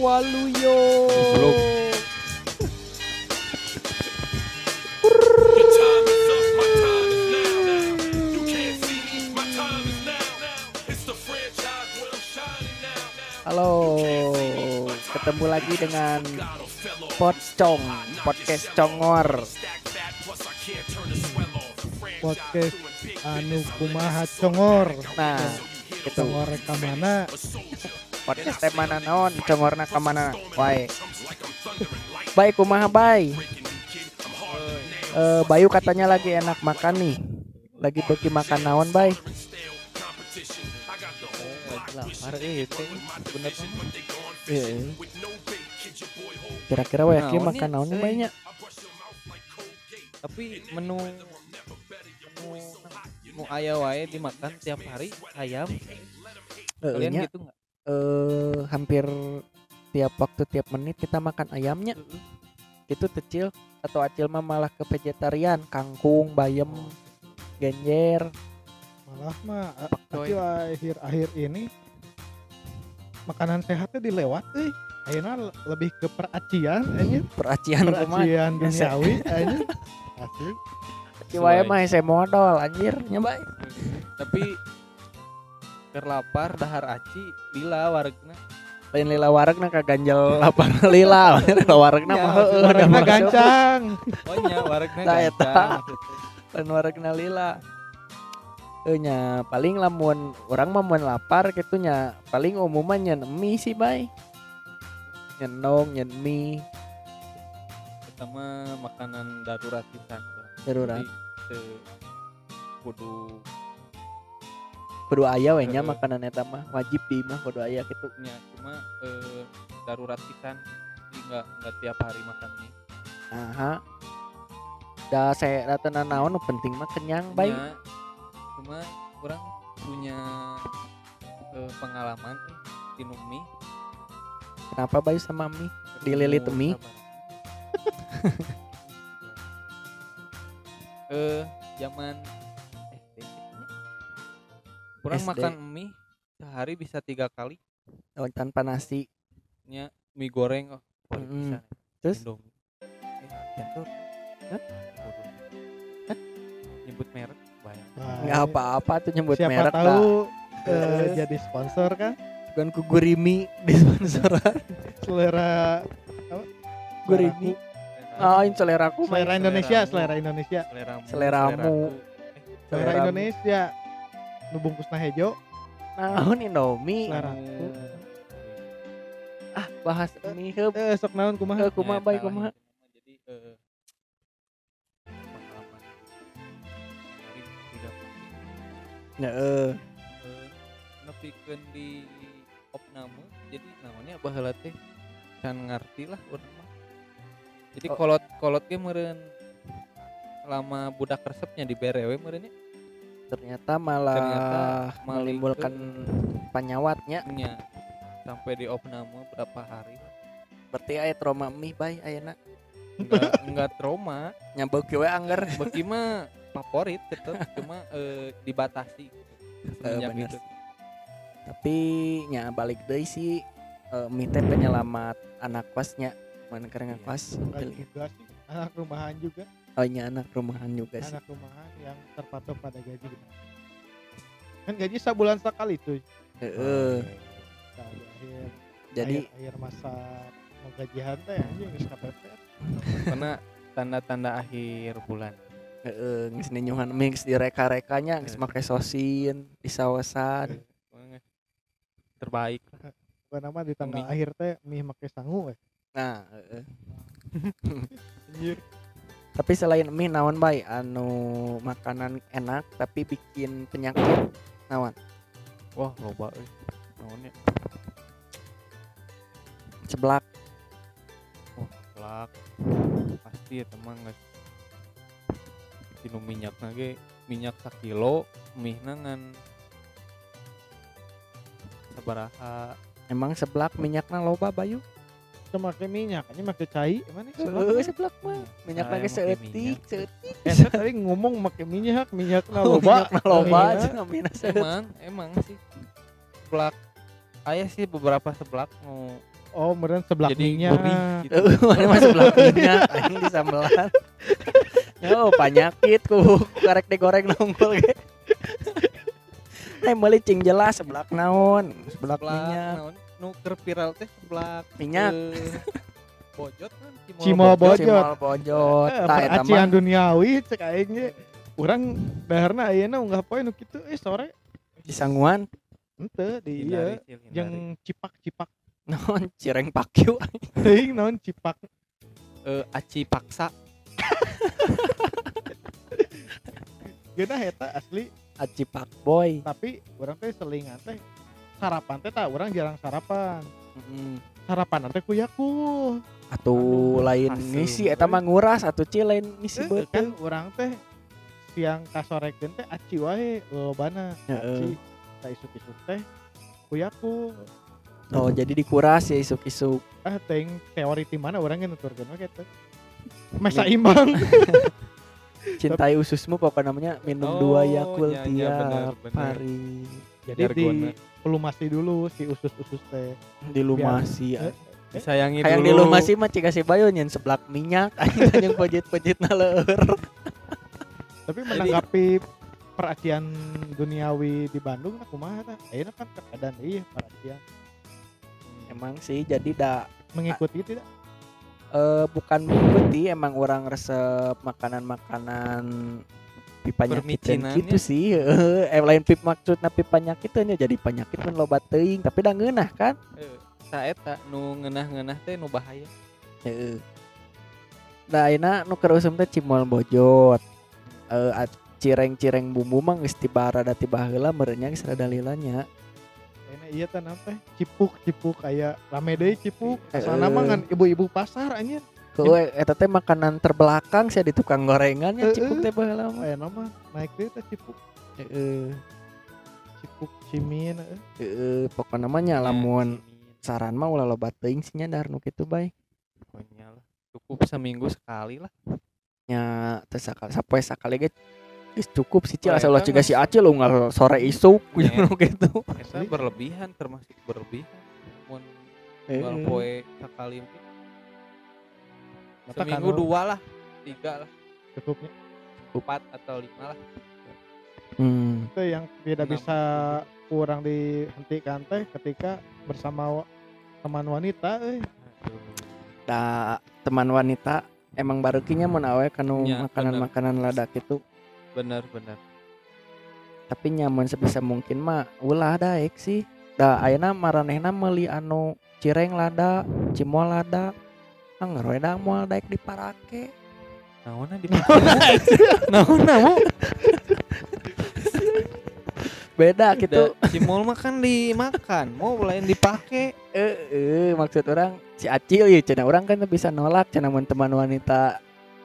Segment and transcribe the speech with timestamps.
[0.00, 0.80] Waluyo.
[1.12, 1.56] Belum.
[13.44, 13.72] Halo.
[15.12, 16.20] Ketemu lagi dengan
[17.20, 17.82] Pocong
[18.24, 19.44] podcast Congor
[22.20, 22.76] podcast
[23.22, 25.38] anu kumaha congor nah
[25.92, 27.28] itu congor kamana
[28.26, 29.30] podcast teh mana naon?
[29.46, 29.54] Ke
[30.02, 30.90] mana wae
[32.36, 32.58] Baik.
[32.58, 33.32] Kumaha baik
[35.16, 37.16] Eh, Bayu katanya lagi enak makan nih.
[37.80, 39.16] Lagi pergi makan naon bay?
[41.96, 42.68] Lapar eh
[43.32, 43.52] bener
[46.68, 48.02] kira-kira wae Naon makan naon nih Eh.
[48.04, 48.32] banyak
[50.16, 52.58] tapi menu menu
[53.36, 55.68] nu aya wae dimakan tiap hari ayam.
[56.82, 57.55] Kalian gitu nggak
[57.86, 59.06] eh hampir
[59.94, 61.94] tiap waktu tiap menit kita makan ayamnya.
[62.90, 63.50] Itu kecil
[63.82, 65.62] atau acil mah malah ke vegetarian.
[65.70, 66.70] Kangkung bayam
[67.62, 68.28] genjer.
[69.06, 69.66] Malah mah
[70.10, 70.34] coy.
[70.34, 70.38] akhir
[70.74, 71.70] akhir akhir ini
[73.26, 74.70] makanan sehatnya dilewat euy
[75.06, 79.66] ayeuna lebih ke peracian anjir peracian peracian duniawi anjir
[80.18, 80.50] asli.
[81.36, 83.38] Wae mah hese modal anjir nya bay
[85.96, 88.36] tapi terlapar dahar aci lila waregna
[88.92, 90.38] lain lila waregna ka ganjel.
[90.38, 90.70] Lapar.
[90.94, 93.82] Lila lila waregna Ya, mah heueuh warna gancang.
[94.30, 94.56] Oh nya
[95.26, 95.42] eta.
[95.42, 95.80] gancang.
[96.54, 97.50] Lain waregna lila.
[98.86, 104.06] Nya paling lamun orang mah mun lapar gitu nya paling umumnya nyen mie sih bay.
[105.42, 106.62] Nyenong nyen mie.
[108.06, 110.22] Pertama makanan darurat pisan
[110.62, 111.02] Darurat.
[112.86, 113.42] Kudu
[115.06, 115.86] kudu aya we nya Heeh.
[115.86, 118.10] makanan eta mah wajib di mah kudu aya gitu.
[118.18, 119.42] Nya cuma eh,
[119.86, 120.58] darurat pisan
[121.06, 122.70] jadi nggak nggak tiap hari makan mie
[123.32, 123.72] aha.
[125.06, 127.78] Da saya datana naon nu penting mah kenyang baik Nya,
[128.58, 128.82] cuma
[129.22, 129.42] orang
[129.78, 130.18] punya
[131.54, 132.34] eh, pengalaman
[132.98, 133.42] di mie
[134.74, 135.70] kenapa bayu sama mie
[136.02, 136.74] Dililit mie?
[141.10, 141.42] eh
[141.78, 142.45] zaman SD
[145.06, 145.30] kurang SD.
[145.30, 145.88] makan mie
[146.36, 147.56] sehari bisa tiga kali.
[148.18, 149.06] Oh, tanpa nasi.
[149.70, 150.82] Nya mie goreng oh.
[151.14, 151.54] Mm-mm.
[151.54, 151.58] bisa
[152.02, 152.18] terus?
[152.22, 152.50] Indomie.
[152.82, 153.86] Eh jatuh
[154.50, 154.60] Hah?
[154.98, 155.26] Waduh.
[156.10, 156.18] Hah?
[156.86, 157.88] nyebut merek bayang.
[157.94, 160.26] Nah, nggak apa-apa tuh nyebut siapa merek tahu
[160.66, 162.12] dah eh, jadi sponsor kan
[162.50, 164.54] bukan ku gurimi di sponsoran
[165.06, 165.86] selera
[167.06, 167.54] gurimi
[168.18, 170.60] oh ini selera aku selera Indonesia selera Indonesia.
[170.66, 171.50] Seleramu Seleramu.
[171.54, 171.70] seleraku.
[171.70, 171.90] Eh,
[172.66, 172.92] selera.
[172.98, 173.60] Indonesia
[174.52, 175.34] nu bungkusna hejo.
[175.96, 177.08] Naon Indomie?
[177.08, 177.72] Anu,
[179.56, 181.66] ah bahas mie heup eh sok naon kumaha?
[181.66, 182.52] Eh, kumaha baik kumaha?
[182.52, 182.88] itu mah.
[183.00, 183.56] jadi eh,
[185.08, 185.80] pengalaman
[187.72, 187.94] tidak
[189.16, 189.72] ya eh.
[190.28, 190.46] Eh,
[191.08, 192.04] nepikeun di
[192.76, 194.76] opname jadi namanya baheula teh?
[195.40, 196.68] Can ngarti lah urang mah.
[197.80, 197.96] Jadi Oh.
[197.96, 199.16] kolot kolot ge meureun
[200.44, 202.44] lama budak resepnya di BRW meureun
[203.26, 204.60] ternyata malah Ternyata
[205.04, 205.72] menimbulkan
[206.50, 207.20] panyawatnya.
[207.30, 207.58] nya
[208.22, 209.96] sampai di opname berapa hari.
[210.70, 212.34] Berarti aya trauma mie bay ayeuna
[212.98, 214.34] enggak enggak trauma.
[214.54, 215.46] Nyambau we angger.
[215.58, 220.38] Beki mah favorit tetep cuma eh, dibatasi itu.
[221.46, 221.76] Tapi
[222.30, 223.42] nya balik deui sih
[223.92, 226.10] eh, mie teh penyelamat anak kosnya
[226.46, 227.02] mana keren Iya.
[227.02, 227.82] kos sih
[228.46, 229.42] anak rumahan juga
[229.76, 231.12] oh nya anak rumahan juga sih.
[231.12, 233.08] Anak rumahan yang terpatok pada gaji
[234.66, 236.02] kan gaji sebulan sekali tuh
[236.42, 237.00] Heeh.
[237.78, 238.48] Nah, di akhir
[238.92, 239.92] jadi akhir, akhir masa
[240.64, 242.38] mau gajian teh anjing geus kapepet
[243.06, 243.30] karena
[243.76, 245.32] tanda-tanda akhir bulan.
[245.86, 250.60] Heeh geus ninyuhan mie geus direka-rekanya geus make sosin disawesan
[250.90, 251.20] Pokoknya
[252.18, 252.60] terbaik
[253.26, 255.58] Bukan nama di tanggal akhir teh mie make sangu eh.
[255.94, 256.62] nah heeh.
[258.34, 258.58] Anjir.
[259.36, 260.64] Tapi selain mie naon bay?
[260.64, 264.32] Anu makanan enak tapi bikin penyakit
[264.72, 264.96] naon?
[265.76, 266.48] Wah loba euy
[266.96, 267.30] naonnya
[269.86, 270.24] seblak
[271.54, 272.30] wah plak
[273.22, 274.18] pasti ya teman guys.
[276.00, 276.96] Tinu minyak nage
[277.28, 278.24] minyak sakilo
[278.56, 279.36] mie nangan
[281.92, 282.72] sabaraha
[283.12, 284.80] emang seblak minyakna loba bayu
[285.56, 287.32] Itu make minyak, ini make cai, mana?
[287.32, 289.88] Heeh, seblak mah minyak Saya lagi make seetik minyak.
[289.88, 293.08] seetik Eta tadi ngomong make minyak, minyak na Oh, loba.
[293.08, 295.56] minyakna loba cenah mina seetik emang emang sih
[296.38, 296.76] seblak
[297.42, 299.16] ayah sih beberapa seblak mau
[299.50, 300.76] Oh, meren sebelah jadi minyak.
[301.24, 301.40] gitu.
[301.40, 303.88] Eh, mana masuk belah minyak anjing di sambelan.
[305.00, 306.20] Yo, penyakit ku
[306.60, 307.96] karek digoreng nongkol ge.
[309.80, 312.74] Eh meuli cing jelas seblak naon, seblak seblak minyak.
[312.76, 315.12] naon nu keur viral teh seblak Minyak.
[315.12, 315.60] eh,
[316.36, 317.80] bojot kan Cimol bojot.
[317.80, 318.90] Cimol bojot.
[318.92, 321.08] Eh, mah duniawi cek aing ge.
[321.56, 321.96] Urang
[322.28, 324.28] daharna ayeuna unggah poe nu kitu eh sore
[324.84, 325.48] di sanguan
[325.96, 327.32] henteu di ieu hindari.
[327.32, 328.52] yang cipak-cipak
[328.92, 330.20] naon cireng pakyu.
[330.52, 331.56] teuing naon cipak.
[332.46, 333.50] Eh, aci paksa
[337.16, 339.40] Geuna eta asli Aci Pak Boy.
[339.40, 340.94] tapi urang teh selingan teh
[341.56, 343.40] sarapan teh tah urang jarang sarapan.
[343.74, 344.16] Heeh.
[344.44, 345.50] Sarapan teh ku yaku.
[346.26, 347.54] Atuh lain hasil.
[347.54, 349.86] ngisi eta mah nguras atuh ci lain ngisi Eh, beuteung.
[349.88, 350.74] kan urang teh
[351.52, 354.10] siang kasorekeun teh aci wae lobana.
[354.26, 354.58] Heeh.
[354.58, 354.68] Aci
[355.16, 356.00] ta isuk-isuk teh
[356.66, 357.30] ku yaku.
[358.08, 359.82] Oh, jadi dikuras ya isuk-isuk.
[360.02, 362.46] ah ting teori ti mana orang yang nuturkeun we kitu
[363.42, 364.14] masa imbang
[365.58, 369.14] Cintai ususmu pokoknya namanya minum Oh, dua Yakult iya, tiap bener.
[369.14, 369.82] hari.
[370.26, 370.92] Jadi di Jargonnya.
[371.22, 373.14] pelumasi dulu si usus-usus teh
[373.54, 374.34] Dilumasi.
[374.34, 374.54] Eh,
[374.90, 379.66] disayangi Kayak dulu dilumasi mah cika si bayo nyen seblak minyak anjing yang pejit-pejit leur.
[381.26, 382.04] tapi menanggapi
[382.78, 383.24] peracian
[383.74, 387.40] duniawi di Bandung nah kumaha tah ayeuna kan keadaan iya peracian
[388.66, 389.72] Emang sih jadi da
[390.12, 390.84] mengikuti tidak
[391.72, 395.64] eh, bukan mengikuti emang orang resep makanan-makanan
[396.74, 396.98] nyakitan
[397.38, 397.58] Permicinannya.
[397.62, 398.66] gitu sih heeh.
[398.74, 402.94] eh lain pip maksudna pipa nyakitan jadi penyakit mun loba teuing tapi da ngeunah kan
[403.14, 403.30] Eh,
[403.70, 405.86] saeta nu ngeunah-ngeunah teh nu bahaya
[406.42, 406.78] Heeh.
[408.06, 410.38] Da ayeuna nu keur usum teh cimol bojot.
[411.10, 411.32] Eh
[411.76, 415.66] cireng-cireng bumbu mah geus tibara da tiba heula meureunnya geus rada lilanya.
[416.66, 420.46] iya teh teh cipuk cipuk aya rame deui cipuk Eh, sana mah eh.
[420.50, 421.78] ngan ibu-ibu pasar anjir
[422.16, 426.24] Keu eta teh makanan terbelakang sih di tukang gorengannya cipuk teh baheula mah.
[426.24, 427.76] ayeuna mah naik deui teh cipuk
[428.16, 428.72] Heeh.
[429.84, 430.98] cipuk cimin eh.
[431.20, 432.96] Heeh, pokona mah nya lamun
[433.44, 435.70] saran mah ulah loba teuing sih nya dahar nu kitu bae.
[436.16, 438.50] pokoknya lah cukup seminggu sekali lah
[439.28, 439.42] Nya
[439.92, 441.10] teu sakali sapoe sakali ge
[441.76, 444.64] geus cukup sih cil asal mah- si Acil unggal sore isuk
[445.20, 445.60] gitu.
[445.76, 447.68] Eta berlebihan termasuk berlebihan
[448.26, 448.40] mun
[449.44, 450.65] poe sekali mungkin
[452.46, 453.38] Mata seminggu kanu dua lah
[453.82, 454.30] tiga lah.
[454.78, 455.10] cukupnya?
[455.74, 456.78] Empat atau lima lah.
[457.96, 458.44] Hmm.
[458.52, 459.34] itu yang tidak Enam.
[459.40, 459.58] bisa
[460.28, 462.38] kurang dihentikan teh ketika
[462.68, 463.24] bersama
[463.80, 464.78] teman wanita eh.
[466.04, 467.64] Da teman wanita
[467.96, 471.00] emang barukinya mun awe kanu Ya, makanan-makanan ladak itu.
[471.56, 472.20] Bener bener.
[473.46, 476.22] Tapi nyaman sebisa mungkin mah ulah daek sih.
[476.54, 479.64] Da ayeuna maranehna meuli anu cireng lada
[479.96, 480.76] cimol lada
[481.36, 483.28] anggar we da moal daek diparake
[484.02, 484.46] naonna di
[485.68, 486.36] naonna mau
[489.36, 490.16] beda gitu.
[490.16, 491.92] Da- cimol mah kan dimakan.
[491.92, 493.12] Mau lain dipake.
[493.30, 497.52] Eh eh, maksud orang si acil ya cenah orang kan bisa nolak cenah mun teman
[497.52, 498.16] wanita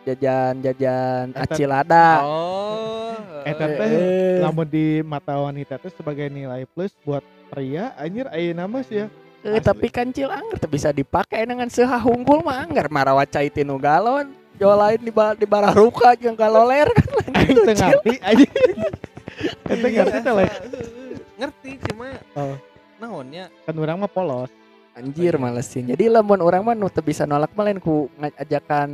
[0.07, 3.13] jajan-jajan Eta- acil lada oh.
[3.43, 4.39] Eta Eh, teh eh.
[4.39, 7.19] lamun di mata wanita teh sebagai nilai plus buat
[7.51, 9.07] pria anjir ayeuna mah sih ya
[9.41, 9.65] Eh, Asli.
[9.65, 14.29] tapi kan cil anggar bisa dipakai dengan seha hunggul mah anggar marawa cai tinu galon
[14.53, 18.49] jual lain di ba- di bararuka jeung kaloler kan lain aing gitu, teu ngerti anjir
[19.73, 20.51] Ente ngerti teh lain
[21.41, 22.07] ngerti cuma
[22.37, 22.53] Oh.
[23.01, 23.49] naonnya?
[23.65, 24.53] Kan urang mah polos.
[24.93, 28.89] Anjir malesin jadi lamun orang mah nu teu bisa nolak mah lain ku ngajakan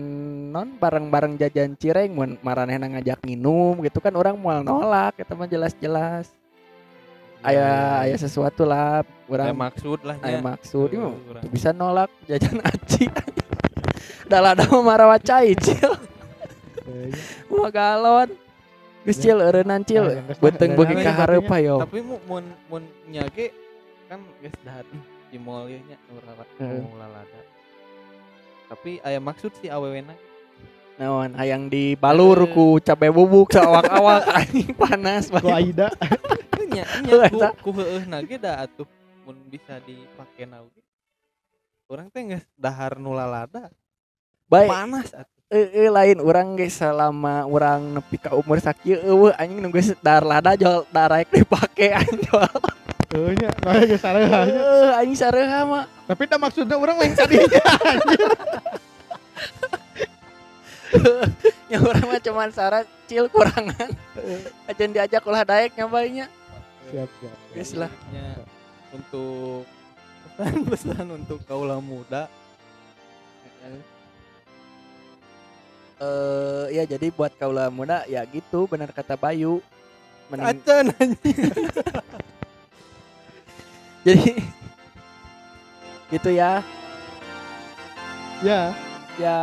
[0.47, 5.43] non bareng-bareng jajan cireng mun maranehna ngajak minum gitu kan orang moal nolak eta mah
[5.43, 6.31] jelas-jelas
[7.47, 7.67] aya
[8.03, 10.89] aya sesuatu lah Aya urang maksud lah aya maksud.
[10.91, 11.43] Ieu mah urang.
[11.43, 13.07] teu bisa nolak jajan aci.
[14.31, 15.95] Dalah mah marawa cai cil.
[17.51, 18.35] Wah galon.
[19.07, 20.19] Geus cil eureunnan cil.
[20.43, 23.55] Benteng mah, beuki eureunnan ka ya, hareup yo tapi mu mun mun nyage
[24.11, 24.83] kan geus dahar
[25.31, 25.99] di mall nya
[26.95, 27.41] lalada
[28.67, 30.15] tapi aya maksud si awewena
[30.97, 34.25] Naon hayang dibalur ku cabe bubuk sawak-awak.
[34.41, 35.69] Anjing panas ku bae.
[35.69, 35.93] Aida
[36.67, 38.87] nya nya ku ku heueuhna ge da atuh.
[39.27, 40.79] Mun bisa dipake na oge
[41.87, 43.71] urang teh geus dahar nu lalada
[44.47, 44.71] Baik.
[44.71, 45.35] Panas atuh.
[45.47, 49.95] Eh eh, lain urang ge selama urang nepi ka umur sakieu eueuh anjing nu geus
[50.03, 52.43] dar lada jol daraek dipake anjing jol.
[53.11, 54.59] Heuh nya nah geus sareha nya.
[54.59, 55.87] Eueuh anjing sareha mah.
[56.07, 57.47] tapi dah maksudnya urang lain tadinya
[61.71, 63.91] Ya urang mah cuman syarat cil kurangan.
[64.67, 66.27] Ajan diajak ulah daek nya bae nya.
[66.91, 67.91] Siap siap Geus lah.
[68.11, 68.39] Nya
[68.95, 69.67] untuk
[70.37, 72.31] pesan-pesan untuk kaula muda.
[75.97, 79.59] Eh ya jadi buat kaula muda ya gitu benar kata Bayu.
[80.27, 81.39] Acan anjing.
[84.07, 84.39] Jadi
[86.11, 86.63] gitu ya.
[88.39, 88.71] Ya.
[89.19, 89.37] ya